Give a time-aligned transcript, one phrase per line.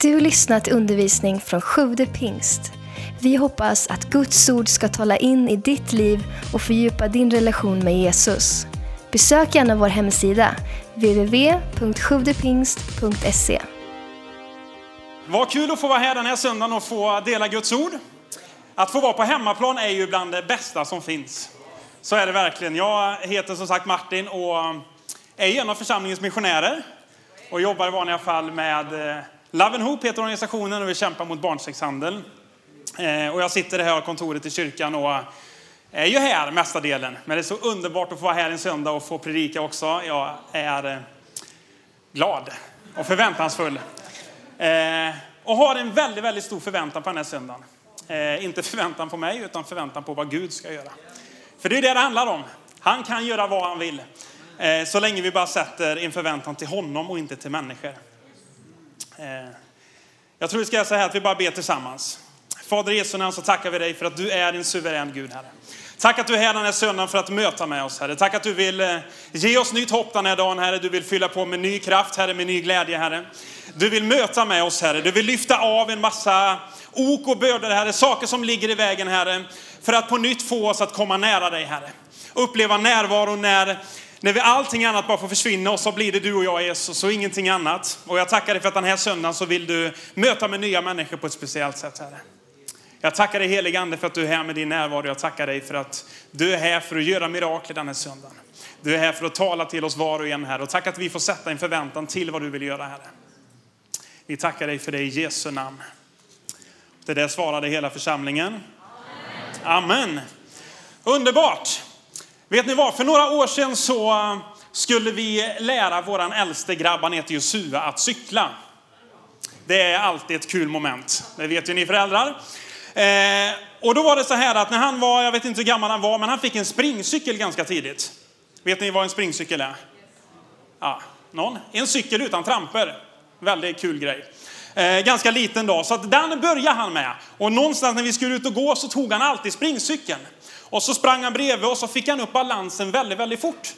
[0.00, 2.72] Du har lyssnat till undervisning från Sjude pingst.
[3.20, 7.78] Vi hoppas att Guds ord ska tala in i ditt liv och fördjupa din relation
[7.78, 8.66] med Jesus.
[9.12, 10.56] Besök gärna vår hemsida,
[10.94, 13.62] www.sjuvdepingst.se.
[15.26, 17.92] Vad kul att få vara här den här söndagen och få dela Guds ord.
[18.74, 21.50] Att få vara på hemmaplan är ju bland det bästa som finns.
[22.02, 22.76] Så är det verkligen.
[22.76, 24.56] Jag heter som sagt Martin och
[25.36, 26.82] är en av församlingens missionärer
[27.50, 29.16] och jobbar i vanliga fall med eh,
[29.50, 32.22] Love and Hope heter organisationen och vi kämpar mot barnsexhandel.
[32.98, 35.22] Eh, och jag sitter här på kontoret i kyrkan och eh,
[35.90, 37.18] är ju här mestadelen.
[37.24, 40.00] Men det är så underbart att få vara här en söndag och få predika också.
[40.06, 40.98] Jag är eh,
[42.12, 42.50] glad
[42.96, 43.80] och förväntansfull.
[45.44, 47.62] Och har en väldigt, väldigt stor förväntan på den här söndagen.
[48.40, 50.90] Inte förväntan på mig, utan förväntan på vad Gud ska göra.
[51.58, 52.42] För det är det det handlar om.
[52.80, 54.02] Han kan göra vad han vill.
[54.86, 57.92] Så länge vi bara sätter en förväntan till honom och inte till människor.
[59.18, 59.48] Eh,
[60.38, 62.18] jag tror vi ska säga att vi bara ber tillsammans.
[62.66, 65.32] Fader i Jesu namn så tackar vi dig för att du är en suverän Gud,
[65.32, 65.46] Herre.
[65.98, 68.16] Tack att du är här den här söndagen för att möta med oss, Herre.
[68.16, 68.96] Tack att du vill eh,
[69.32, 70.78] ge oss nytt hopp den här dagen, Herre.
[70.78, 73.26] Du vill fylla på med ny kraft, Herre, med ny glädje, Herre.
[73.74, 75.00] Du vill möta med oss, Herre.
[75.00, 76.58] Du vill lyfta av en massa
[76.92, 77.92] ok och bördor, Herre.
[77.92, 79.44] Saker som ligger i vägen, Herre.
[79.82, 81.90] För att på nytt få oss att komma nära dig, Herre.
[82.34, 83.78] Uppleva närvaro när
[84.20, 87.04] när vi allting annat bara får försvinna och så blir det du och jag Jesus
[87.04, 87.98] och ingenting annat.
[88.06, 90.82] Och jag tackar dig för att den här söndagen så vill du möta med nya
[90.82, 92.20] människor på ett speciellt sätt Herre.
[93.00, 95.06] Jag tackar dig helige Ande för att du är här med din närvaro.
[95.06, 98.36] Jag tackar dig för att du är här för att göra mirakel den här söndagen.
[98.82, 100.98] Du är här för att tala till oss var och en här och tack att
[100.98, 103.06] vi får sätta en förväntan till vad du vill göra Herre.
[104.26, 105.82] Vi tackar dig för det i Jesu namn.
[107.04, 108.60] Det där svarade hela församlingen.
[109.64, 110.00] Amen.
[110.00, 110.20] Amen.
[111.04, 111.82] Underbart.
[112.48, 112.94] Vet ni vad?
[112.94, 114.38] För några år sedan så eh,
[114.72, 118.50] skulle vi lära våran äldste grabb, han heter Josua, att cykla.
[119.66, 121.24] Det är alltid ett kul moment.
[121.36, 122.28] Det vet ju ni föräldrar.
[122.94, 125.66] Eh, och då var det så här att när han var, jag vet inte hur
[125.66, 128.12] gammal han var, men han fick en springcykel ganska tidigt.
[128.62, 129.76] Vet ni vad en springcykel är?
[130.80, 131.58] Ja, någon?
[131.72, 133.02] En cykel utan tramper.
[133.40, 134.24] Väldigt kul grej.
[134.74, 137.12] Eh, ganska liten då, så att den började han med.
[137.38, 140.20] Och någonstans när vi skulle ut och gå så tog han alltid springcykeln.
[140.70, 143.74] Och så sprang han bredvid och så fick han upp balansen väldigt, väldigt fort.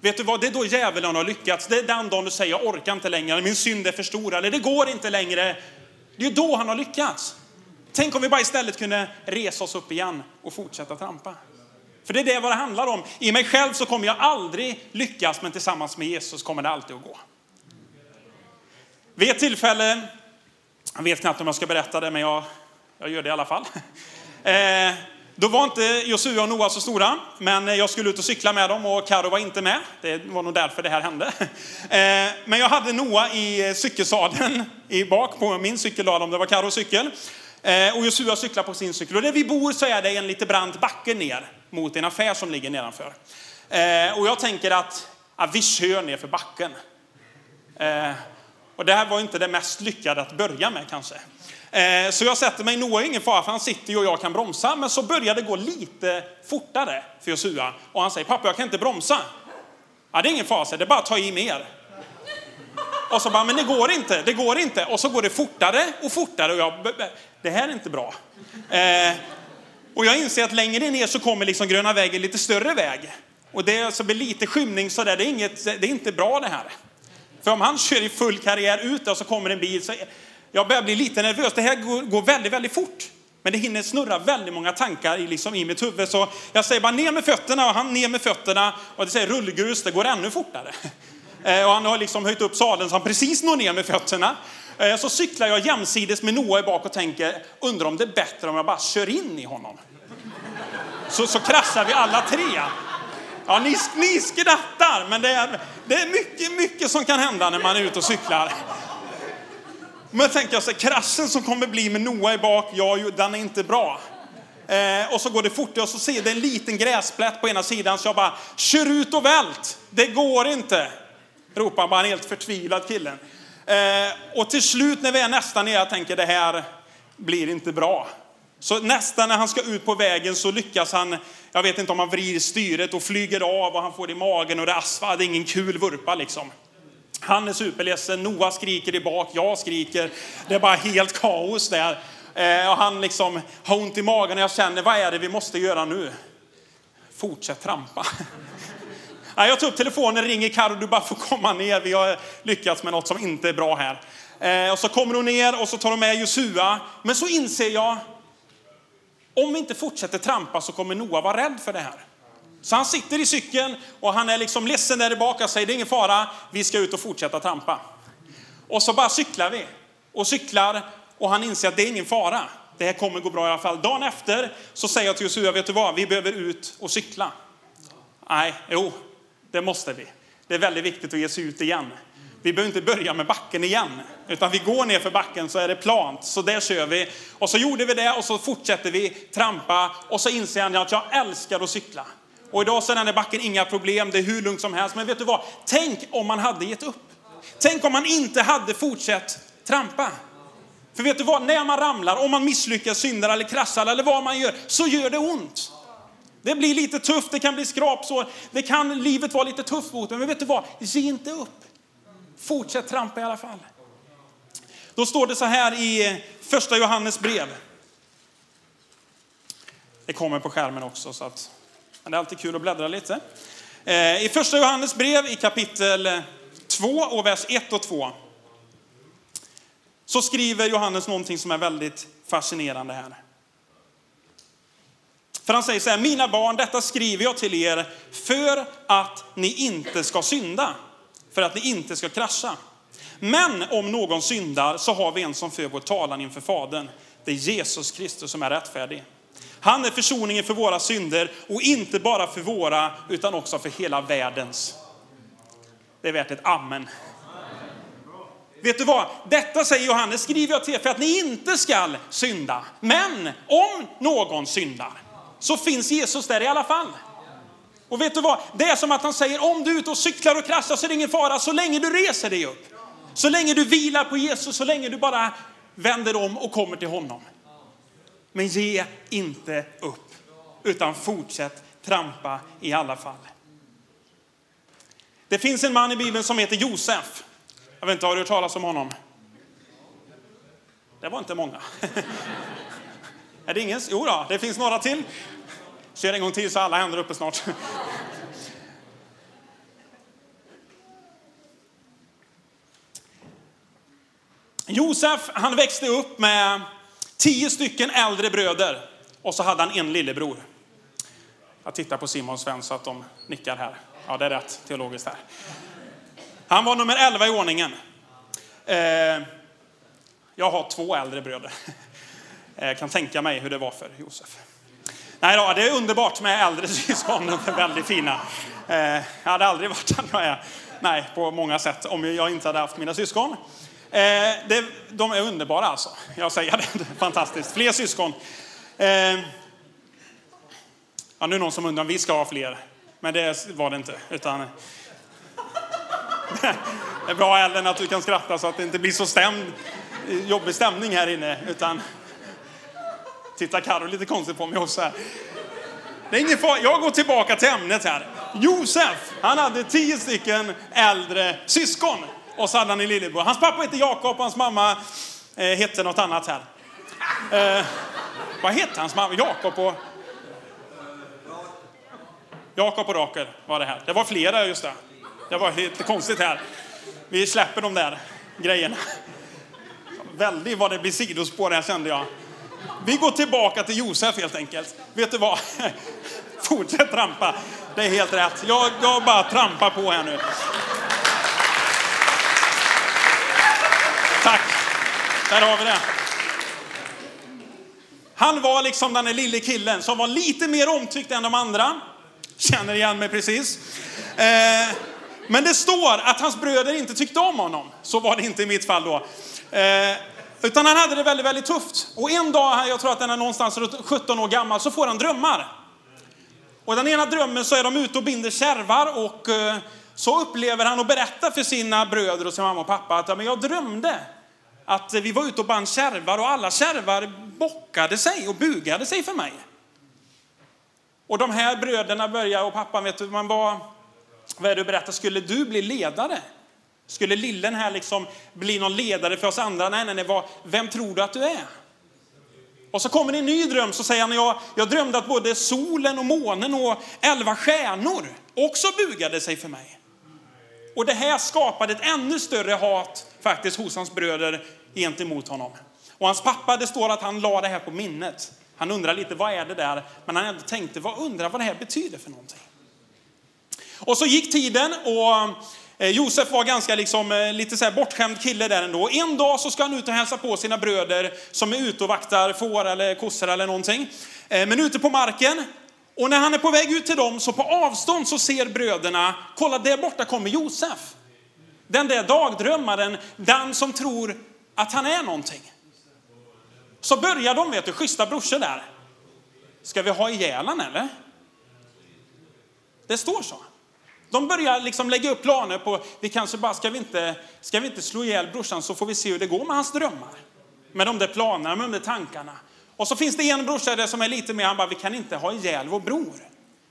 [0.00, 1.66] Vet du vad, det är då djävulen har lyckats.
[1.66, 4.34] Det är den dagen du säger, jag orkar inte längre, min synd är för stor,
[4.34, 5.56] eller det går inte längre.
[6.16, 7.36] Det är då han har lyckats.
[7.92, 11.34] Tänk om vi bara istället kunde resa oss upp igen och fortsätta trampa.
[12.04, 13.02] För det är det vad det handlar om.
[13.18, 16.96] I mig själv så kommer jag aldrig lyckas, men tillsammans med Jesus kommer det alltid
[16.96, 17.18] att gå.
[19.14, 20.08] Vid ett tillfälle,
[20.96, 22.44] jag vet knappt om jag ska berätta det, men jag,
[23.02, 23.64] jag gör det i alla fall.
[24.44, 24.94] Eh,
[25.34, 28.70] då var inte Josua och Noah så stora, men jag skulle ut och cykla med
[28.70, 29.78] dem och Karo var inte med.
[30.00, 31.32] Det var nog därför det här hände.
[31.82, 36.38] Eh, men jag hade Noah i eh, cykelsadeln i bak på min cykel, om det
[36.38, 37.10] var Karos cykel.
[37.62, 39.16] Eh, och Josua cyklar på sin cykel.
[39.16, 42.34] Och där vi bor så är det en lite brant backe ner mot en affär
[42.34, 43.14] som ligger nedanför.
[43.68, 46.72] Eh, och jag tänker att ja, vi kör ner för backen.
[47.80, 48.12] Eh,
[48.76, 51.14] och det här var inte det mest lyckade att börja med kanske.
[51.72, 54.20] Eh, så jag sätter mig, Noah är ingen fara för han sitter ju och jag
[54.20, 54.76] kan bromsa.
[54.76, 57.74] Men så börjar det gå lite fortare för Josua.
[57.92, 59.18] Och han säger, pappa jag kan inte bromsa.
[60.12, 61.64] Ja det är ingen fara, det är bara att ta i mer.
[63.10, 64.84] Och så bara, men det går inte, det går inte.
[64.84, 66.72] Och så går det fortare och fortare och jag,
[67.42, 68.14] det här är inte bra.
[68.70, 69.14] Eh,
[69.94, 73.12] och jag inser att längre ner så kommer liksom gröna vägen lite större väg.
[73.52, 76.40] Och det så alltså blir lite skymning sådär, det är, inget, det är inte bra
[76.40, 76.64] det här.
[77.42, 79.92] För om han kör i full karriär ut och så kommer en bil så
[80.52, 81.52] jag börjar bli lite nervös.
[81.52, 83.10] Det här går, går väldigt, väldigt fort.
[83.42, 86.08] Men det hinner snurra väldigt många tankar i, liksom, i mitt huvud.
[86.08, 88.74] Så jag säger bara ner med fötterna och han ner med fötterna.
[88.96, 90.72] Och det säger rullgrus, det går ännu fortare.
[91.44, 94.36] Eh, och han har liksom höjt upp sadeln så han precis når ner med fötterna.
[94.78, 98.12] Eh, så cyklar jag jämsides med Noah i bak och tänker, undrar om det är
[98.14, 99.78] bättre om jag bara kör in i honom.
[101.08, 102.60] Så, så kraschar vi alla tre.
[103.46, 107.58] Ja, ni, ni skrattar, men det är, det är mycket, mycket som kan hända när
[107.58, 108.52] man är ute och cyklar.
[110.14, 113.34] Men tänker jag så här, kraschen som kommer bli med Noa i bak, ja, den
[113.34, 114.00] är inte bra.
[114.68, 117.62] Eh, och så går det fort och så ser det en liten gräsplätt på ena
[117.62, 119.78] sidan så jag bara, kör ut och vält!
[119.90, 120.92] Det går inte!
[121.54, 123.18] Ropar bara en helt förtvivlad killen.
[123.66, 126.64] Eh, och till slut när vi är nästan nere, jag tänker det här
[127.16, 128.08] blir inte bra.
[128.60, 131.16] Så nästan när han ska ut på vägen så lyckas han,
[131.52, 134.16] jag vet inte om han vrider styret och flyger av och han får det i
[134.16, 136.50] magen och det är asfalt, det är ingen kul vurpa liksom.
[137.24, 140.10] Han är superledsen, Noah skriker i bak, jag skriker.
[140.48, 141.98] Det är bara helt kaos där.
[142.34, 145.28] Eh, och han liksom har ont i magen och jag känner, vad är det vi
[145.28, 146.10] måste göra nu?
[147.16, 148.06] Fortsätt trampa.
[149.36, 151.80] Jag tar upp telefonen, ringer Karo, du bara får komma ner.
[151.80, 154.00] Vi har lyckats med något som inte är bra här.
[154.66, 156.80] Eh, och så kommer hon ner och så tar hon med Josua.
[157.02, 157.96] Men så inser jag,
[159.34, 162.04] om vi inte fortsätter trampa så kommer Noah vara rädd för det här.
[162.62, 165.72] Så han sitter i cykeln och han är liksom ledsen där tillbaka och säger det
[165.72, 167.80] är ingen fara, vi ska ut och fortsätta trampa.
[168.68, 169.66] Och så bara cyklar vi
[170.12, 170.82] och cyklar
[171.18, 172.40] och han inser att det är ingen fara.
[172.78, 173.82] det här kommer gå bra i alla fall.
[173.82, 177.32] Dagen efter så säger jag till Josua, vet du vad, vi behöver ut och cykla.
[178.28, 178.92] Nej, jo,
[179.50, 180.06] det måste vi.
[180.46, 181.86] Det är väldigt viktigt att ge sig ut igen.
[182.42, 185.68] Vi behöver inte börja med backen igen, utan vi går ner för backen så är
[185.68, 186.24] det plant.
[186.24, 187.08] Så där kör vi.
[187.38, 190.92] Och så gjorde vi det och så fortsätter vi trampa och så inser han att
[190.92, 192.06] jag älskar att cykla.
[192.52, 194.96] Och idag så är den där backen inga problem, det är hur lugnt som helst.
[194.96, 195.40] Men vet du vad?
[195.66, 196.96] Tänk om man hade gett upp.
[197.58, 200.10] Tänk om man inte hade fortsatt trampa.
[200.94, 201.42] För vet du vad?
[201.42, 205.10] När man ramlar, om man misslyckas, syndar eller kraschar eller vad man gör, så gör
[205.10, 205.72] det ont.
[206.42, 210.10] Det blir lite tufft, det kan bli skrapsår, det kan livet vara lite tufft mot
[210.10, 210.64] Men vet du vad?
[210.78, 211.64] Ge inte upp.
[212.38, 213.58] Fortsätt trampa i alla fall.
[214.94, 217.48] Då står det så här i eh, första Johannes brev.
[220.06, 221.50] Det kommer på skärmen också, så att,
[222.02, 223.20] men det är alltid kul att bläddra lite.
[223.84, 226.22] Eh, I första Johannes brev i kapitel
[226.66, 228.10] 2 och vers 1 och 2
[230.06, 233.14] så skriver Johannes någonting som är väldigt fascinerande här.
[235.44, 239.54] För han säger så här, mina barn, detta skriver jag till er för att ni
[239.54, 240.74] inte ska synda,
[241.32, 242.56] för att ni inte ska krascha.
[243.20, 246.88] Men om någon syndar så har vi en som för vår talan inför Fadern.
[247.24, 249.04] Det är Jesus Kristus som är rättfärdig.
[249.64, 254.00] Han är försoningen för våra synder och inte bara för våra utan också för hela
[254.00, 254.74] världens.
[256.02, 256.88] Det är värt ett amen.
[258.62, 259.06] Vet du vad?
[259.30, 262.64] Detta säger Johannes, skriver jag till er för att ni inte skall synda.
[262.80, 264.92] Men om någon syndar
[265.38, 266.88] så finns Jesus där i alla fall.
[267.88, 268.38] Och vet du vad?
[268.56, 270.86] Det är som att han säger, om du är ute och cyklar och kraschar så
[270.86, 272.66] är det ingen fara så länge du reser dig upp.
[273.14, 275.32] Så länge du vilar på Jesus, så länge du bara
[275.74, 277.20] vänder om och kommer till honom.
[278.32, 280.14] Men ge inte upp,
[280.62, 283.16] utan fortsätt trampa i alla fall.
[285.28, 287.24] Det finns en man i Bibeln som heter Josef.
[287.80, 288.90] Jag vet inte, har du hört talas om honom?
[291.00, 291.60] Det var inte många.
[293.46, 293.80] Är det ingen?
[293.90, 295.02] Jo då, det finns några till.
[295.94, 297.42] Kör en gång till så alla händer uppe snart.
[304.66, 306.60] Josef, han växte upp med
[307.22, 308.78] tio stycken äldre bröder
[309.22, 310.36] och så hade han en lillebror.
[311.64, 313.74] Jag tittar på Simon och Sven så att de nickar här.
[314.06, 315.16] Ja, det är rätt teologiskt här.
[316.48, 317.72] Han var nummer 11 i ordningen.
[318.66, 318.76] Eh,
[320.34, 321.52] jag har två äldre bröder.
[322.56, 324.38] Eh, jag kan tänka mig hur det var för Josef.
[325.20, 328.20] Nej då, det är underbart med äldre syskon, de är väldigt fina.
[328.68, 328.76] Eh,
[329.22, 330.42] jag hade aldrig varit den jag är,
[330.80, 333.36] nej, på många sätt, om jag inte hade haft mina syskon.
[333.92, 337.52] Eh, det, de är underbara alltså, jag säger det, fantastiskt.
[337.52, 338.12] Fler syskon.
[338.78, 338.88] Eh,
[341.18, 342.58] ja, nu är någon som undrar, vi ska ha fler.
[343.00, 344.40] Men det var det inte, utan
[346.40, 349.52] det är bra Ellen att du kan skratta så att det inte blir så stämd,
[350.08, 351.38] jobbig stämning här inne.
[351.48, 351.82] Utan
[353.38, 354.92] tittar Carro lite konstigt på mig också här.
[356.10, 356.58] Det är ingen far.
[356.62, 358.06] Jag går tillbaka till ämnet här.
[358.34, 361.98] Josef, han hade tio stycken äldre syskon.
[362.36, 363.22] Och så hade han en lillebror.
[363.22, 364.76] Hans pappa hette Jakob och hans mamma
[365.36, 366.40] eh, hette något annat här.
[367.58, 367.64] Eh,
[368.42, 369.14] vad hette hans mamma?
[369.14, 369.74] Jakob och...
[372.54, 373.82] Jakob och Rakel var det här.
[373.86, 374.72] Det var flera just det.
[375.28, 376.40] Det var lite konstigt här.
[377.08, 377.98] Vi släpper de där
[378.38, 378.76] grejerna.
[380.16, 382.04] Väldigt vad det blir sidospår här kände jag.
[382.84, 384.74] Vi går tillbaka till Josef helt enkelt.
[384.94, 385.38] Vet du vad?
[386.42, 387.34] Fortsätt trampa.
[387.74, 388.44] Det är helt rätt.
[388.46, 390.18] Jag, jag bara trampar på här nu.
[394.22, 394.40] Tack.
[395.32, 395.78] Där har vi det.
[398.14, 401.80] Han var liksom den där lille killen som var lite mer omtyckt än de andra.
[402.36, 403.58] Känner igen mig precis.
[404.16, 404.76] Eh,
[405.28, 407.70] men det står att hans bröder inte tyckte om honom.
[407.82, 409.06] Så var det inte i mitt fall då.
[409.58, 409.96] Eh,
[410.42, 411.88] utan han hade det väldigt, väldigt tufft.
[411.96, 414.86] Och en dag, jag tror att den är någonstans runt 17 år gammal, så får
[414.86, 415.52] han drömmar.
[416.64, 419.56] Och den ena drömmen så är de ute och binder kärvar och eh,
[419.94, 423.14] så upplever han och berättar för sina bröder och sin mamma och pappa att ja,
[423.14, 423.98] men jag drömde
[424.64, 429.02] att vi var ute och band kärvar och alla kärvar bockade sig och bugade sig
[429.02, 429.32] för mig.
[431.06, 433.56] Och de här bröderna började, och pappan, vet du, man var
[434.38, 434.92] vad är det du berättar?
[434.92, 436.18] Skulle du bli ledare?
[436.86, 439.68] Skulle lillen här liksom bli någon ledare för oss andra?
[439.68, 440.04] Nej, nej, nej.
[440.04, 441.46] Vad, vem tror du att du är?
[442.70, 445.98] Och så kommer en ny dröm, så säger han, jag, jag drömde att både solen
[445.98, 449.78] och månen och elva stjärnor också bugade sig för mig.
[450.76, 455.52] Och det här skapade ett ännu större hat faktiskt hos hans bröder gentemot honom.
[455.98, 458.32] Och hans pappa, det står att han la det här på minnet.
[458.56, 459.82] Han undrar lite, vad är det där?
[460.06, 462.38] Men han ändå tänkte, vad undrar vad det här betyder för någonting?
[463.78, 465.44] Och så gick tiden och
[465.78, 468.88] eh, Josef var ganska liksom, eh, lite så här bortskämd kille där ändå.
[468.92, 471.88] En dag så ska han ut och hälsa på sina bröder som är ute och
[471.88, 473.90] vaktar får eller kossor eller någonting.
[474.28, 475.44] Eh, men ute på marken.
[475.96, 479.14] Och när han är på väg ut till dem så på avstånd så ser bröderna,
[479.36, 480.94] kolla där borta kommer Josef.
[481.66, 484.16] Den där dagdrömmaren, den som tror
[484.54, 485.52] att han är någonting.
[486.80, 488.62] Så börjar de, vet du, schyssta brorsor där.
[489.62, 490.88] Ska vi ha ihjäl han eller?
[492.86, 493.36] Det står så.
[494.10, 497.66] De börjar liksom lägga upp planer på, vi kanske bara, ska vi inte, ska vi
[497.66, 500.18] inte slå ihjäl brorsan så får vi se hur det går med hans drömmar.
[500.72, 502.36] Med de där planerna, med de där tankarna.
[502.82, 504.94] Och så finns det en brorsa där som är lite mer, han bara, vi kan
[504.94, 506.28] inte ha ihjäl vår bror.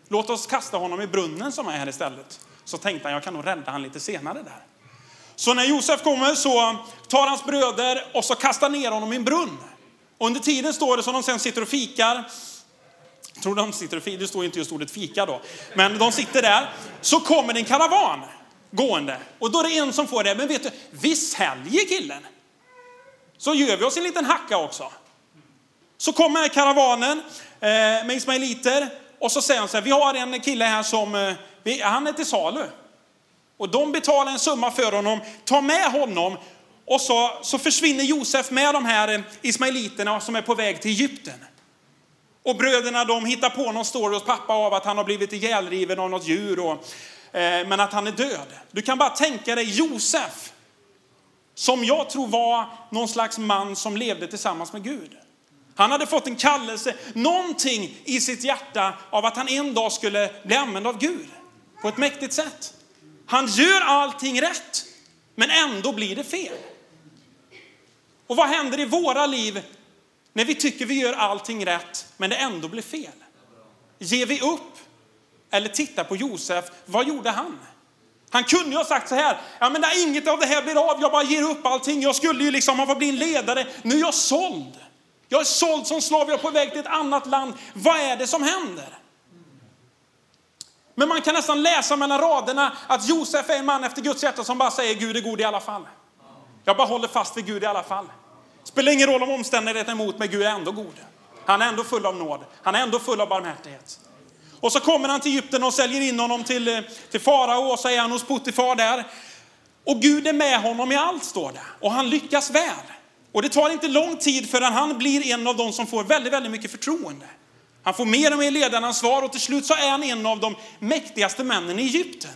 [0.08, 2.40] Låt oss kasta honom i brunnen som är här istället.
[2.66, 4.66] Så tänkte han, jag kan nog rädda han lite senare där.
[5.36, 6.76] Så när Josef kommer så
[7.08, 9.58] tar hans bröder och så kastar ner honom i en brunn.
[10.18, 12.24] Och under tiden står det som de sen sitter och fikar.
[13.34, 15.42] Jag tror de sitter och fikar, det står inte just ordet fika då.
[15.76, 16.70] Men de sitter där.
[17.02, 18.20] Så kommer det en karavan
[18.72, 19.18] gående.
[19.40, 20.36] Och då är det en som får det.
[20.36, 22.26] Men vet du, vi säljer killen.
[23.38, 24.92] Så gör vi oss en liten hacka också.
[26.02, 27.24] Så kommer karavanen
[27.60, 27.70] eh,
[28.06, 28.90] med ismailiter.
[29.20, 32.08] Och så säger han så här, vi har en kille här som, eh, vi, han
[32.08, 32.66] är till salu.
[33.58, 36.38] Och de betalar en summa för honom, tar med honom
[36.86, 40.92] och så, så försvinner Josef med de här eh, ismailiterna som är på väg till
[40.92, 41.46] Egypten.
[42.44, 46.00] Och bröderna de hittar på någon story hos pappa av att han har blivit ihjälriven
[46.00, 46.72] av något djur, och,
[47.38, 48.48] eh, men att han är död.
[48.72, 50.54] Du kan bara tänka dig Josef,
[51.56, 55.18] som jag tror var någon slags man som levde tillsammans med Gud.
[55.76, 60.32] Han hade fått en kallelse, någonting i sitt hjärta av att han en dag skulle
[60.44, 61.28] bli använd av Gud
[61.82, 62.74] på ett mäktigt sätt.
[63.26, 64.86] Han gör allting rätt,
[65.36, 66.58] men ändå blir det fel.
[68.28, 69.62] Och vad händer i våra liv
[70.34, 73.12] när vi tycker vi gör allting rätt, men det ändå blir fel?
[74.00, 74.78] Ger vi upp?
[75.52, 77.60] Eller titta på Josef, vad gjorde han?
[78.30, 80.92] Han kunde ju ha sagt så här, ja men när inget av det här blir
[80.92, 82.02] av, jag bara ger upp allting.
[82.02, 84.78] Jag skulle ju liksom ha bli en ledare, nu är jag såld.
[85.32, 87.54] Jag är såld som slav, jag är på väg till ett annat land.
[87.74, 88.98] Vad är det som händer?
[90.96, 94.44] Men man kan nästan läsa mellan raderna att Josef är en man efter Guds hjärta
[94.44, 95.88] som bara säger Gud är god i alla fall.
[96.64, 98.06] Jag bara håller fast vid Gud i alla fall.
[98.64, 100.96] Spelar ingen roll om omständigheterna är emot mig, Gud är ändå god.
[101.46, 102.40] Han är ändå full av nåd.
[102.64, 104.00] Han är ändå full av barmhärtighet.
[104.60, 106.80] Och så kommer han till Egypten och säljer in honom till, eh,
[107.12, 109.08] till farao och så är han hos Puttifar där.
[109.86, 111.64] Och Gud är med honom i allt står det.
[111.80, 112.72] Och han lyckas väl.
[113.32, 116.34] Och det tar inte lång tid förrän han blir en av de som får väldigt,
[116.34, 117.26] väldigt mycket förtroende.
[117.84, 120.56] Han får mer och mer ledaransvar och till slut så är han en av de
[120.80, 122.32] mäktigaste männen i Egypten.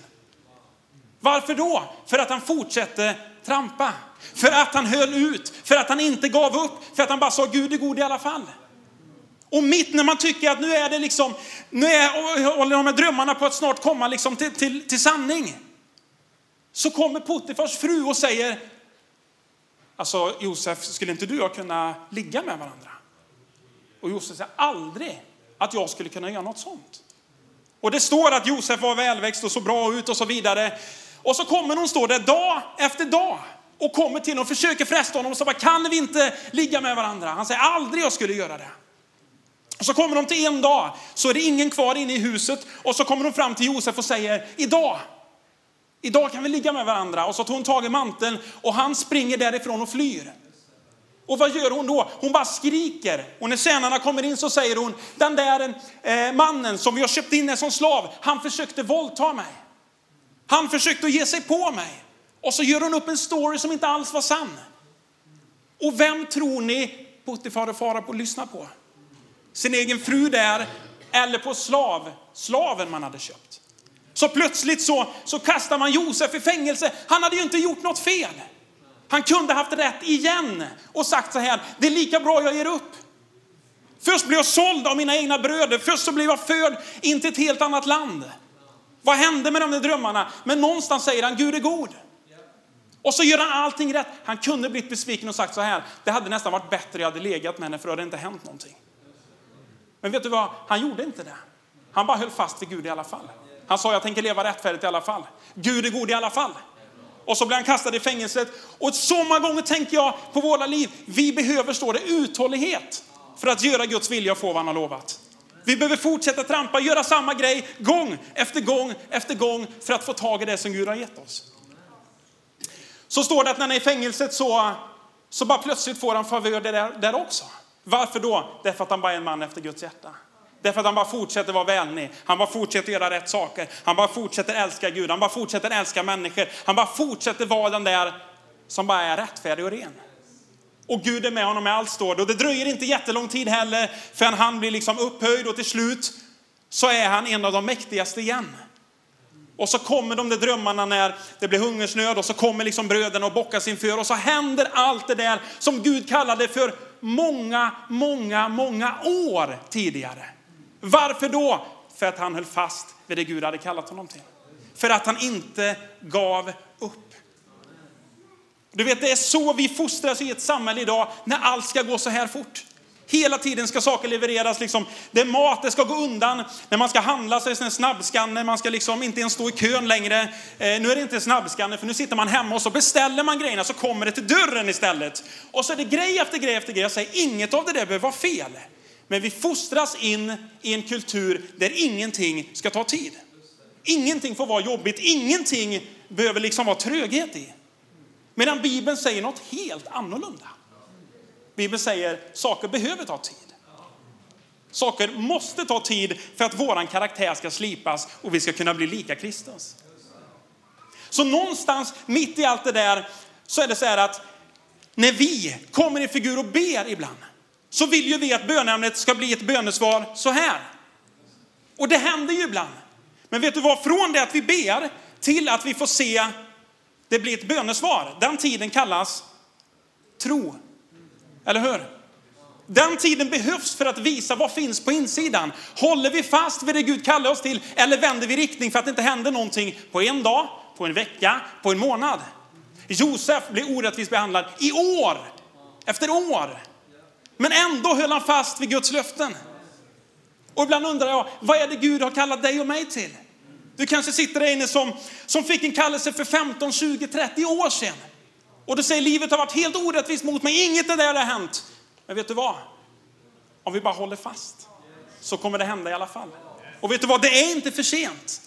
[1.19, 1.83] Varför då?
[2.05, 3.93] För att han fortsätter trampa.
[4.33, 7.31] För att han höll ut, för att han inte gav upp, för att han bara
[7.31, 8.41] sa Gud är god i alla fall.
[9.49, 11.33] Och mitt när man tycker att nu är det liksom,
[11.69, 15.57] nu är, håller de här drömmarna på att snart komma liksom till, till, till sanning.
[16.73, 18.59] Så kommer Puttifars fru och säger,
[19.95, 22.89] alltså Josef, skulle inte du och jag kunna ligga med varandra?
[24.01, 25.23] Och Josef säger, aldrig
[25.57, 27.03] att jag skulle kunna göra något sånt.
[27.81, 30.73] Och det står att Josef var välväxt och så bra ut och så vidare.
[31.21, 33.39] Och så kommer hon stå där dag efter dag
[33.79, 36.81] och kommer till honom och försöker fresta honom och så bara, kan vi inte ligga
[36.81, 37.29] med varandra?
[37.29, 38.69] Han säger aldrig jag skulle göra det.
[39.79, 42.67] Och så kommer de till en dag, så är det ingen kvar inne i huset
[42.83, 44.99] och så kommer de fram till Josef och säger, idag,
[46.05, 47.25] idag kan vi ligga med varandra.
[47.25, 50.33] Och så tar hon tag i manteln och han springer därifrån och flyr.
[51.27, 52.09] Och vad gör hon då?
[52.19, 53.25] Hon bara skriker.
[53.39, 57.07] Och när tjänarna kommer in så säger hon, den där eh, mannen som vi har
[57.07, 59.53] köpt in som slav, han försökte våldta mig.
[60.47, 62.03] Han försökte ge sig på mig.
[62.41, 64.57] Och så gör hon upp en story som inte alls var sann.
[65.81, 68.67] Och vem tror ni Puttifar och fara på att lyssna på?
[69.53, 70.67] Sin egen fru där
[71.11, 73.61] eller på slav, slaven man hade köpt.
[74.17, 76.91] Så plötsligt så, så kastar man Josef i fängelse.
[77.07, 78.33] Han hade ju inte gjort något fel.
[79.09, 82.67] Han kunde haft rätt igen och sagt så här, det är lika bra jag ger
[82.67, 82.91] upp.
[84.01, 87.29] Först blev jag såld av mina egna bröder, först så blev jag född in till
[87.29, 88.23] ett helt annat land.
[89.01, 90.31] Vad hände med de där drömmarna?
[90.43, 91.89] Men någonstans säger han, Gud är god.
[93.01, 94.07] Och så gör han allting rätt.
[94.25, 97.23] Han kunde blivit besviken och sagt så här, det hade nästan varit bättre jag hade
[97.23, 98.77] legat med henne för det hade inte hänt någonting.
[100.01, 101.35] Men vet du vad, han gjorde inte det.
[101.91, 103.29] Han bara höll fast vid Gud i alla fall.
[103.67, 105.23] Han sa, jag tänker leva rättfärdigt i alla fall.
[105.53, 106.51] Gud är god i alla fall.
[107.25, 108.47] Och så blir han kastad i fängelset.
[108.79, 113.03] Och så många gånger tänker jag på våra liv, vi behöver, står det, uthållighet
[113.37, 115.19] för att göra Guds vilja och få vad han har lovat.
[115.63, 120.13] Vi behöver fortsätta trampa, göra samma grej gång efter gång efter gång för att få
[120.13, 121.43] tag i det som Gud har gett oss.
[123.07, 124.71] Så står det att när han är i fängelset så,
[125.29, 127.45] så bara plötsligt får han favör där, där också.
[127.83, 128.59] Varför då?
[128.63, 130.09] Därför att han bara är en man efter Guds hjärta.
[130.61, 132.11] Därför att han bara fortsätter vara vänlig.
[132.25, 133.67] Han bara fortsätter göra rätt saker.
[133.83, 135.09] Han bara fortsätter älska Gud.
[135.09, 136.47] Han bara fortsätter älska människor.
[136.65, 138.13] Han bara fortsätter vara den där
[138.67, 139.93] som bara är rättfärdig och ren.
[140.87, 142.21] Och Gud är med honom i allt står det.
[142.21, 146.11] Och det dröjer inte jättelång tid heller förrän han blir liksom upphöjd och till slut
[146.69, 148.55] så är han en av de mäktigaste igen.
[149.57, 153.25] Och så kommer de där drömmarna när det blir hungersnöd och så kommer liksom bröderna
[153.25, 158.49] och bockas inför och så händer allt det där som Gud kallade för många, många,
[158.49, 160.25] många år tidigare.
[160.85, 161.65] Varför då?
[161.95, 164.21] För att han höll fast vid det Gud hade kallat honom till.
[164.75, 167.13] För att han inte gav upp.
[168.71, 171.97] Du vet, det är så vi fostras i ett samhälle idag när allt ska gå
[171.97, 172.65] så här fort.
[173.07, 174.59] Hela tiden ska saker levereras.
[174.59, 174.85] Liksom.
[175.11, 176.43] Det är mat, det ska gå undan.
[176.69, 179.49] När man ska handla så är det en snabbskanner, man ska liksom inte ens stå
[179.49, 180.21] i kön längre.
[180.21, 180.27] Eh,
[180.59, 183.63] nu är det inte snabbskanner för nu sitter man hemma och så beställer man grejerna
[183.63, 185.23] så kommer det till dörren istället.
[185.51, 186.81] Och så är det grej efter grej efter grej.
[186.81, 188.51] Jag säger inget av det där behöver vara fel.
[189.07, 193.13] Men vi fostras in i en kultur där ingenting ska ta tid.
[193.83, 197.53] Ingenting får vara jobbigt, ingenting behöver liksom vara tröghet i.
[198.35, 200.47] Medan Bibeln säger något helt annorlunda.
[201.55, 203.35] Bibeln säger saker behöver ta tid.
[204.71, 208.87] Saker måste ta tid för att våran karaktär ska slipas och vi ska kunna bli
[208.87, 209.75] lika Kristus.
[211.09, 213.09] Så någonstans mitt i allt det där
[213.47, 214.21] så är det så här att
[214.95, 217.17] när vi kommer i figur och ber ibland
[217.75, 220.59] så vill ju vi att bönämnet ska bli ett bönesvar så här.
[221.77, 222.73] Och det händer ju ibland.
[223.29, 223.83] Men vet du vad?
[223.83, 226.25] Från det att vi ber till att vi får se
[227.09, 228.17] det blir ett bönesvar.
[228.21, 229.23] Den tiden kallas
[230.23, 230.55] tro.
[231.45, 231.89] Eller hur?
[232.67, 235.51] Den tiden behövs för att visa vad finns på insidan.
[235.77, 238.85] Håller vi fast vid det Gud kallar oss till eller vänder vi riktning för att
[238.85, 242.19] det inte händer någonting på en dag, på en vecka, på en månad?
[242.87, 245.17] Josef blir orättvist behandlad i år
[245.85, 246.74] efter år.
[247.37, 249.35] Men ändå höll han fast vid Guds löften.
[250.53, 253.09] Och ibland undrar jag, vad är det Gud har kallat dig och mig till?
[253.75, 254.93] Du kanske sitter där inne som,
[255.25, 257.95] som fick en kallelse för 15, 20, 30 år sedan.
[258.65, 261.65] Och du säger livet har varit helt orättvist mot mig, inget av det har hänt.
[262.07, 262.55] Men vet du vad?
[263.63, 264.67] Om vi bara håller fast
[265.21, 266.29] så kommer det hända i alla fall.
[266.81, 267.21] Och vet du vad?
[267.21, 268.41] Det är inte för sent.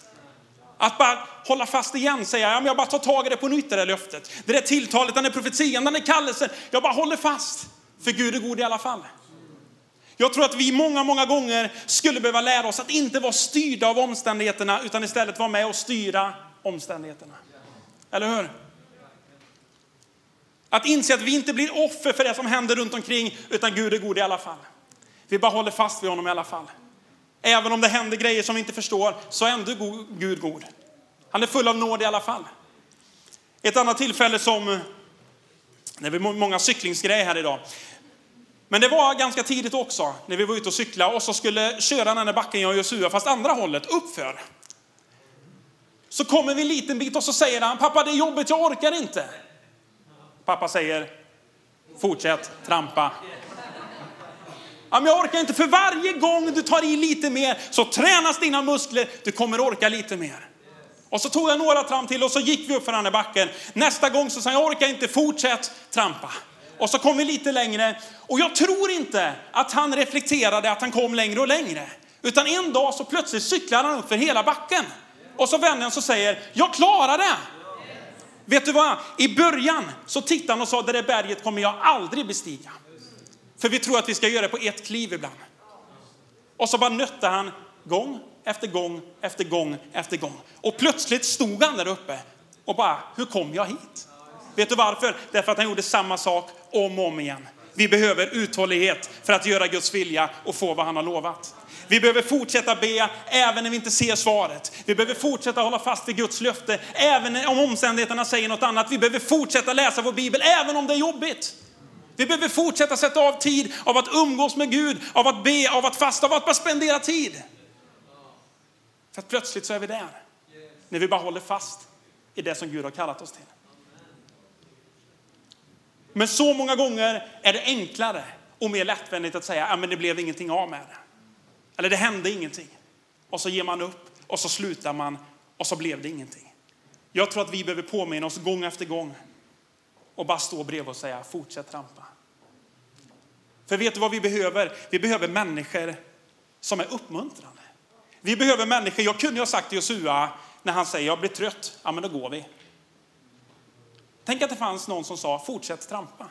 [0.78, 3.48] Att bara hålla fast igen, säga, ja, men jag bara tar tag i det på
[3.48, 4.30] nytt, det där löftet.
[4.44, 6.48] Det där tilltalet, den där profetian, den där kallelsen.
[6.70, 7.66] Jag bara håller fast.
[8.00, 9.00] För Gud är god i alla fall.
[10.16, 13.86] Jag tror att vi många, många gånger skulle behöva lära oss att inte vara styrda
[13.86, 17.34] av omständigheterna utan istället vara med och styra omständigheterna.
[18.10, 18.50] Eller hur?
[20.70, 23.94] Att inse att vi inte blir offer för det som händer runt omkring utan Gud
[23.94, 24.58] är god i alla fall.
[25.28, 26.66] Vi bara håller fast vid honom i alla fall.
[27.42, 30.64] Även om det händer grejer som vi inte förstår så är ändå Gud god.
[31.30, 32.44] Han är full av nåd i alla fall.
[33.62, 34.78] Ett annat tillfälle som,
[35.98, 37.60] det är många cyklingsgrejer här idag.
[38.68, 41.80] Men det var ganska tidigt också när vi var ute och cyklade och så skulle
[41.80, 44.40] köra den här backen jag och Josua fast andra hållet uppför.
[46.08, 48.60] Så kommer vi en liten bit och så säger han, pappa det är jobbigt, jag
[48.60, 49.24] orkar inte.
[50.44, 51.10] Pappa säger,
[52.00, 53.12] fortsätt trampa.
[54.90, 58.40] Ja, men jag orkar inte, för varje gång du tar i lite mer så tränas
[58.40, 60.47] dina muskler, du kommer orka lite mer.
[61.10, 63.12] Och så tog jag några tramp till och så gick vi upp för den här
[63.12, 63.48] backen.
[63.72, 66.32] Nästa gång så sa jag, jag orkar inte, fortsätt trampa.
[66.78, 68.00] Och så kom vi lite längre.
[68.26, 71.90] Och jag tror inte att han reflekterade att han kom längre och längre.
[72.22, 74.84] Utan en dag så plötsligt cyklar han upp för hela backen.
[75.36, 77.36] Och så vänder han och säger, jag klarar det.
[78.44, 78.96] Vet du vad?
[79.18, 82.70] I början så tittade han och sa, det där berget kommer jag aldrig bestiga.
[83.58, 85.34] För vi tror att vi ska göra det på ett kliv ibland.
[86.56, 87.50] Och så bara nötte han
[87.84, 90.40] gång efter gång efter gång efter gång.
[90.60, 92.18] Och plötsligt stod han där uppe
[92.64, 94.08] och bara, hur kom jag hit?
[94.54, 95.16] Vet du varför?
[95.32, 97.48] Därför att han gjorde samma sak om och om igen.
[97.74, 101.54] Vi behöver uthållighet för att göra Guds vilja och få vad han har lovat.
[101.88, 104.72] Vi behöver fortsätta be även när vi inte ser svaret.
[104.84, 108.86] Vi behöver fortsätta hålla fast vid Guds löfte även om omständigheterna säger något annat.
[108.90, 111.54] Vi behöver fortsätta läsa vår bibel även om det är jobbigt.
[112.16, 115.86] Vi behöver fortsätta sätta av tid av att umgås med Gud, av att be, av
[115.86, 117.42] att fasta, av att bara spendera tid.
[119.18, 120.08] För att plötsligt så är vi där.
[120.88, 121.88] När vi bara håller fast
[122.34, 123.44] i det som Gud har kallat oss till.
[126.12, 128.24] Men så många gånger är det enklare
[128.58, 130.96] och mer lättvändigt att säga att det blev ingenting av med det.
[131.76, 132.68] Eller det hände ingenting.
[133.30, 135.18] Och så ger man upp och så slutar man
[135.56, 136.54] och så blev det ingenting.
[137.12, 139.14] Jag tror att vi behöver påminna oss gång efter gång
[140.14, 142.02] och bara stå bredvid och säga fortsätt trampa.
[143.66, 144.72] För vet du vad vi behöver?
[144.90, 145.96] Vi behöver människor
[146.60, 147.58] som är uppmuntrande.
[148.20, 150.28] Vi behöver människor, jag kunde ha sagt till Josua
[150.62, 152.44] när han säger jag blir trött, ja men då går vi.
[154.24, 156.26] Tänk att det fanns någon som sa fortsätt trampa.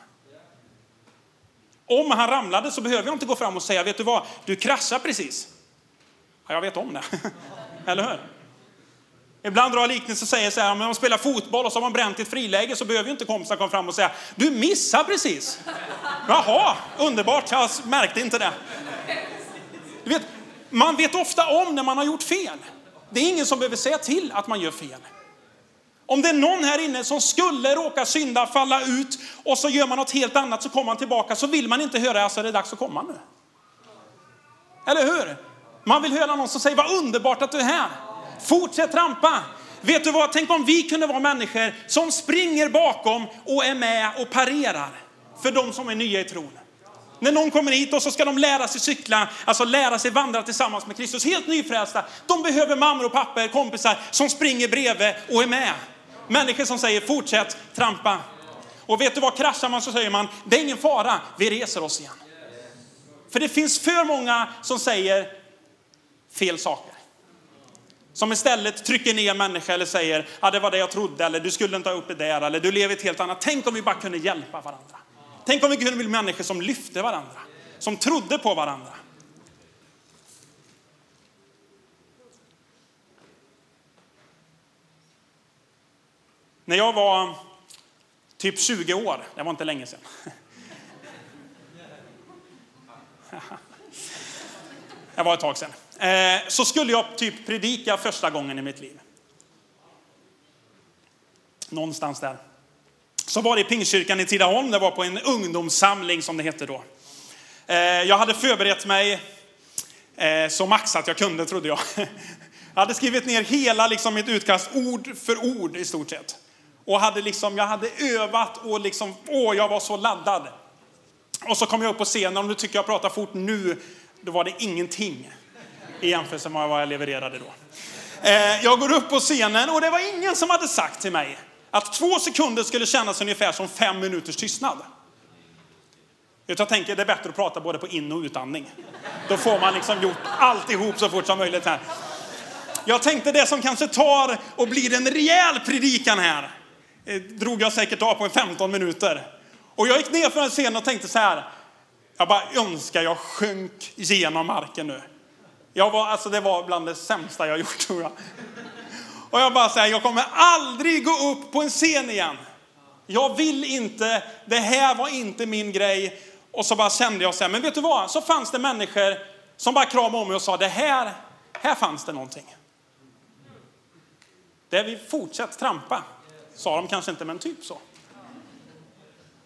[1.86, 4.56] Om han ramlade så behöver jag inte gå fram och säga, vet du vad, du
[4.56, 5.48] kraschar precis.
[6.46, 7.02] Ja, jag vet om det.
[7.86, 8.20] Eller hur?
[9.42, 11.80] Ibland drar jag liknelser och säger så här, om man spelar fotboll och så har
[11.80, 14.50] man bränt i ett friläge så behöver ju inte kompisar komma fram och säga, du
[14.50, 15.60] missar precis.
[16.28, 18.52] Jaha, underbart, jag märkte inte det.
[20.04, 20.22] Du vet,
[20.70, 22.58] man vet ofta om när man har gjort fel.
[23.10, 25.00] Det är ingen som behöver säga till att man gör fel.
[26.06, 29.86] Om det är någon här inne som skulle råka synda, falla ut och så gör
[29.86, 32.48] man något helt annat så kommer man tillbaka så vill man inte höra, alltså det
[32.48, 33.14] är dags att komma nu.
[34.86, 35.36] Eller hur?
[35.84, 37.88] Man vill höra någon som säger, vad underbart att du är här.
[38.40, 39.42] Fortsätt trampa.
[39.80, 44.10] Vet du vad, tänk om vi kunde vara människor som springer bakom och är med
[44.18, 44.90] och parerar
[45.42, 46.57] för de som är nya i tron.
[47.20, 50.42] När någon kommer hit och så ska de lära sig cykla, alltså lära sig vandra
[50.42, 52.04] tillsammans med Kristus, helt nyfrälsta.
[52.26, 55.72] De behöver mammor och papper, kompisar som springer bredvid och är med.
[56.28, 58.18] Människor som säger fortsätt trampa.
[58.86, 61.82] Och vet du vad, kraschar man så säger man, det är ingen fara, vi reser
[61.82, 62.12] oss igen.
[63.32, 65.32] För det finns för många som säger
[66.38, 66.92] fel saker.
[68.12, 71.50] Som istället trycker ner människor eller säger, ja det var det jag trodde, eller du
[71.50, 73.40] skulle inte ha upp det där, eller du lever ett helt annat.
[73.40, 74.98] Tänk om vi bara kunde hjälpa varandra.
[75.48, 77.40] Tänk om vi kunde bli människor som lyfte varandra,
[77.78, 78.92] som trodde på varandra.
[86.64, 87.36] När jag var
[88.36, 90.00] typ 20 år, det var inte länge sedan.
[95.14, 95.72] Det var ett tag sedan.
[95.98, 99.00] Eh, så skulle jag typ predika första gången i mitt liv.
[101.68, 102.36] Någonstans där.
[103.28, 106.66] Så var det i Pingstkyrkan i Tidaholm, det var på en ungdomssamling som det hette
[106.66, 106.82] då.
[107.66, 109.20] Eh, jag hade förberett mig
[110.16, 111.78] eh, så maxat jag kunde trodde jag.
[112.74, 116.36] Jag hade skrivit ner hela liksom, mitt utkast ord för ord i stort sett.
[116.84, 120.48] Och hade liksom, jag hade övat och liksom, åh, jag var så laddad.
[121.48, 123.76] Och så kom jag upp på scenen, och nu tycker jag pratar fort nu,
[124.20, 125.30] då var det ingenting
[126.00, 127.52] i jämförelse med vad jag levererade då.
[128.28, 131.38] Eh, jag går upp på scenen och det var ingen som hade sagt till mig
[131.70, 134.78] att två sekunder skulle kännas ungefär som fem minuters tystnad.
[136.46, 138.70] Jag tänker det är bättre att prata både på in och utandning.
[139.28, 141.80] Då får man liksom gjort alltihop så fort som möjligt här.
[142.84, 146.50] Jag tänkte det som kanske tar och blir en rejäl predikan här,
[147.04, 149.26] eh, drog jag säkert av på 15 minuter.
[149.74, 151.48] Och jag gick ner från scenen och tänkte så här,
[152.16, 155.02] jag bara önskar jag sjönk genom marken nu.
[155.72, 158.12] Jag var, alltså det var bland det sämsta jag gjort tror jag.
[159.30, 162.36] Och jag bara säger, jag kommer aldrig gå upp på en scen igen.
[163.06, 166.22] Jag vill inte, det här var inte min grej.
[166.52, 168.10] Och så bara kände jag så här, men vet du vad?
[168.10, 169.18] Så fanns det människor
[169.56, 171.12] som bara kramade om mig och sa, det här,
[171.52, 172.56] här fanns det någonting.
[174.70, 176.02] Där vi fortsätter trampa.
[176.54, 177.78] Sa de kanske inte, men typ så.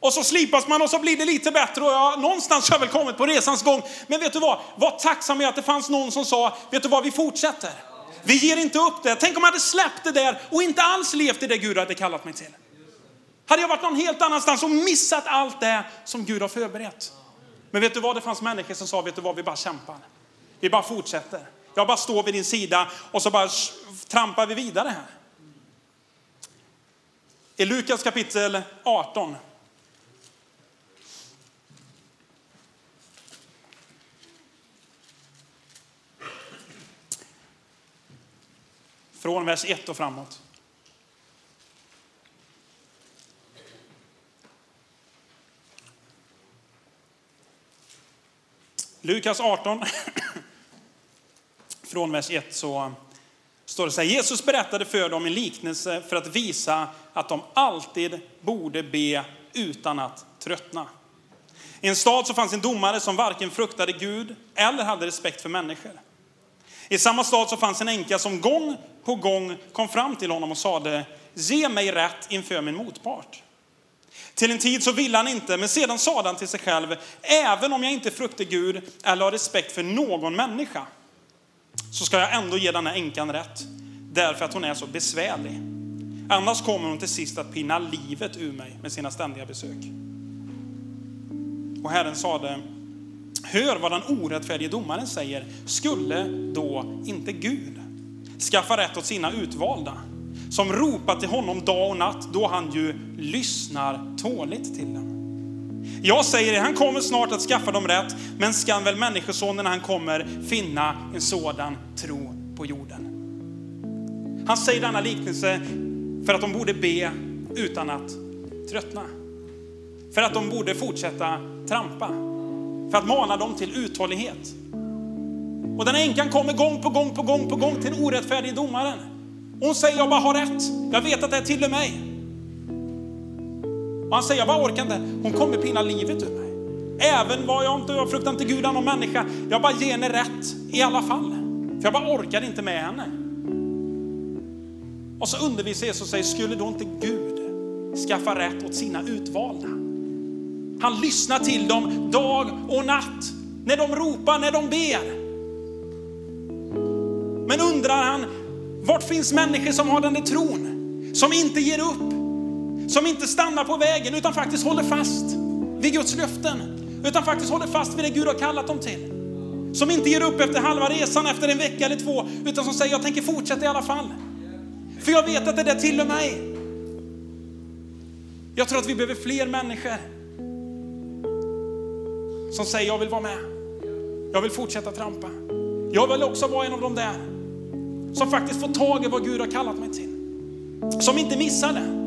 [0.01, 2.81] Och så slipas man och så blir det lite bättre och ja, någonstans har jag
[2.81, 3.83] väl kommit på resans gång.
[4.07, 4.59] Men vet du vad?
[4.77, 7.71] Var tacksam med att det fanns någon som sa, vet du vad, vi fortsätter.
[8.23, 9.17] Vi ger inte upp det.
[9.17, 11.95] Tänk om jag hade släppt det där och inte alls levt i det Gud hade
[11.95, 12.51] kallat mig till.
[13.47, 17.13] Hade jag varit någon helt annanstans och missat allt det som Gud har förberett.
[17.71, 19.97] Men vet du vad, det fanns människor som sa, vet du vad, vi bara kämpar.
[20.61, 21.41] Vi bara fortsätter.
[21.75, 23.49] Jag bara står vid din sida och så bara
[24.09, 25.07] trampar vi vidare här.
[27.57, 29.37] I Lukas kapitel 18
[39.23, 40.41] Från vers 1 och framåt.
[49.01, 49.85] Lukas 18,
[51.83, 52.93] från vers 1 så
[53.65, 54.09] står det så här.
[54.09, 59.99] Jesus berättade för dem en liknelse för att visa att de alltid borde be utan
[59.99, 60.87] att tröttna.
[61.81, 65.49] I en stad så fanns en domare som varken fruktade Gud eller hade respekt för
[65.49, 65.93] människor.
[66.93, 70.51] I samma stad så fanns en änka som gång på gång kom fram till honom
[70.51, 73.43] och sade, ge mig rätt inför min motpart.
[74.35, 77.73] Till en tid så ville han inte, men sedan sade han till sig själv, även
[77.73, 80.87] om jag inte fruktar Gud eller har respekt för någon människa,
[81.93, 83.61] så ska jag ändå ge den här änkan rätt,
[84.13, 85.61] därför att hon är så besvärlig.
[86.29, 89.79] Annars kommer hon till sist att pinna livet ur mig med sina ständiga besök.
[91.85, 92.63] Och Herren sade,
[93.43, 96.25] hör vad den orättfärdige domaren säger, skulle
[96.55, 97.81] då inte Gud
[98.53, 99.93] skaffa rätt åt sina utvalda?
[100.51, 105.09] Som ropar till honom dag och natt, då han ju lyssnar tåligt till dem.
[106.03, 109.71] Jag säger det, han kommer snart att skaffa dem rätt, men skall väl människosonen när
[109.71, 113.09] han kommer finna en sådan tro på jorden?
[114.47, 115.61] Han säger denna liknelse
[116.27, 117.11] för att de borde be
[117.57, 118.13] utan att
[118.71, 119.03] tröttna.
[120.15, 122.32] För att de borde fortsätta trampa.
[122.93, 124.55] För att mana dem till uthållighet.
[125.79, 128.53] Och den här änkan kommer gång på gång på gång på gång till den orättfärdige
[128.53, 128.99] domaren.
[129.61, 130.63] hon säger, jag bara har rätt.
[130.93, 131.93] Jag vet att det är till mig.
[134.09, 135.01] Och han säger, jag bara orkar inte.
[135.23, 136.53] Hon kommer pina livet ur mig.
[137.11, 139.27] Även vad jag inte, jag fruktar inte Gud någon människa.
[139.51, 141.31] Jag bara ger henne rätt i alla fall.
[141.69, 143.05] För jag bara orkar inte med henne.
[145.21, 147.39] Och så undervisar Jesus och säger, skulle då inte Gud
[148.09, 149.82] skaffa rätt åt sina utvalda?
[150.83, 153.33] Han lyssnar till dem dag och natt.
[153.65, 155.23] När de ropar, när de ber.
[157.49, 158.27] Men undrar han,
[158.85, 161.13] vart finns människor som har den där tron?
[161.15, 162.13] Som inte ger upp,
[162.91, 165.25] som inte stannar på vägen utan faktiskt håller fast
[165.79, 166.59] vid Guds löften.
[167.05, 169.09] Utan faktiskt håller fast vid det Gud har kallat dem till.
[169.75, 172.93] Som inte ger upp efter halva resan, efter en vecka eller två, utan som säger
[172.93, 174.09] jag tänker fortsätta i alla fall.
[175.01, 176.43] För jag vet att det där tillhör mig.
[178.55, 180.12] Jag tror att vi behöver fler människor
[182.53, 183.39] som säger jag vill vara med.
[184.33, 185.29] Jag vill fortsätta trampa.
[185.93, 187.15] Jag vill också vara en av de där
[188.13, 190.09] som faktiskt får tag i vad Gud har kallat mig till.
[191.01, 192.03] Som inte missar det.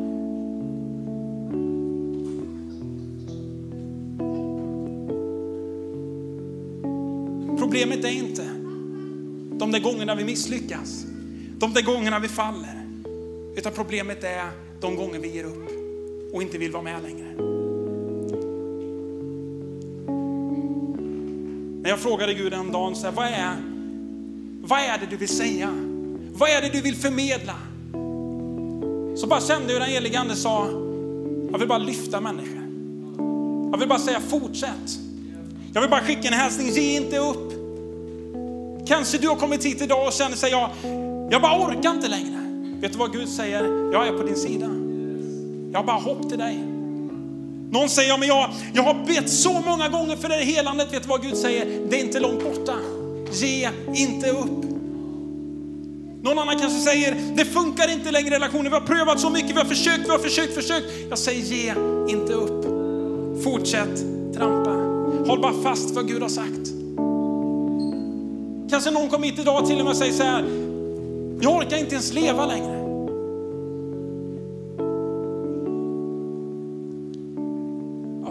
[7.58, 8.42] Problemet är inte
[9.58, 11.04] de där gångerna vi misslyckas,
[11.58, 12.88] de där gångerna vi faller.
[13.56, 15.70] Utan problemet är de gånger vi ger upp
[16.32, 17.55] och inte vill vara med längre.
[21.86, 23.56] När jag frågade Gud en dag, så här, vad, är,
[24.62, 25.68] vad är det du vill säga?
[26.32, 27.54] Vad är det du vill förmedla?
[29.16, 30.66] Så bara kände hur den helige Ande sa,
[31.52, 32.62] jag vill bara lyfta människor.
[33.72, 34.98] Jag vill bara säga fortsätt.
[35.72, 37.52] Jag vill bara skicka en hälsning, ge inte upp.
[38.88, 40.70] Kanske du har kommit hit idag och känner sig, jag,
[41.30, 42.38] jag bara orkar inte längre.
[42.80, 43.92] Vet du vad Gud säger?
[43.92, 44.66] Jag är på din sida.
[45.72, 46.75] Jag har bara hopp till dig.
[47.70, 50.92] Någon säger, ja, men jag, jag har bett så många gånger för det helandet.
[50.92, 51.88] Vet du vad Gud säger?
[51.90, 52.74] Det är inte långt borta.
[53.32, 54.64] Ge inte upp.
[56.22, 58.64] Någon annan kanske säger, det funkar inte längre i relationen.
[58.64, 60.86] Vi har prövat så mycket, vi har försökt, vi har försökt, försökt.
[61.10, 61.74] Jag säger, ge
[62.08, 62.64] inte upp.
[63.44, 64.70] Fortsätt trampa.
[65.26, 66.70] Håll bara fast vad Gud har sagt.
[68.70, 70.44] Kanske någon kom hit idag till och med och säger så här,
[71.40, 72.75] jag orkar inte ens leva längre.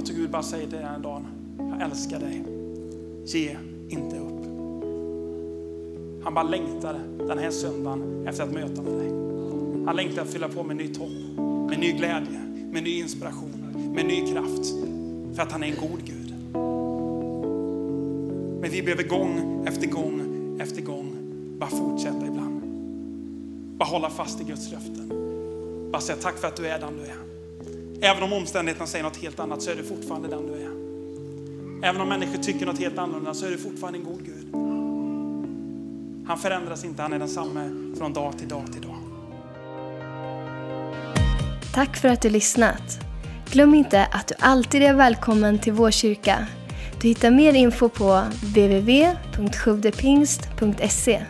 [0.08, 2.44] Jag Gud bara säger till den här dagen, jag älskar dig.
[3.26, 3.58] Ge
[3.90, 4.46] inte upp.
[6.24, 9.10] Han bara längtar den här söndagen efter att möta med dig.
[9.86, 11.38] Han längtar att fylla på med nytt hopp,
[11.70, 12.40] med ny glädje,
[12.72, 13.52] med ny inspiration,
[13.96, 14.74] med ny kraft.
[15.36, 16.34] För att han är en god Gud.
[18.62, 20.22] Men vi behöver gång efter gång
[20.60, 21.16] efter gång
[21.60, 22.62] bara fortsätta ibland.
[23.78, 25.10] Bara hålla fast i Guds löften.
[25.92, 27.35] Bara säga tack för att du är den du är.
[28.02, 30.70] Även om omständigheterna säger något helt annat så är du fortfarande den du är.
[31.90, 34.48] Även om människor tycker något helt annorlunda så är du fortfarande en god Gud.
[36.28, 38.96] Han förändras inte, han är densamme från dag till dag till dag.
[41.74, 43.00] Tack för att du lyssnat.
[43.52, 46.48] Glöm inte att du alltid är välkommen till vår kyrka.
[47.02, 51.26] Du hittar mer info på www.sjuvdepingst.se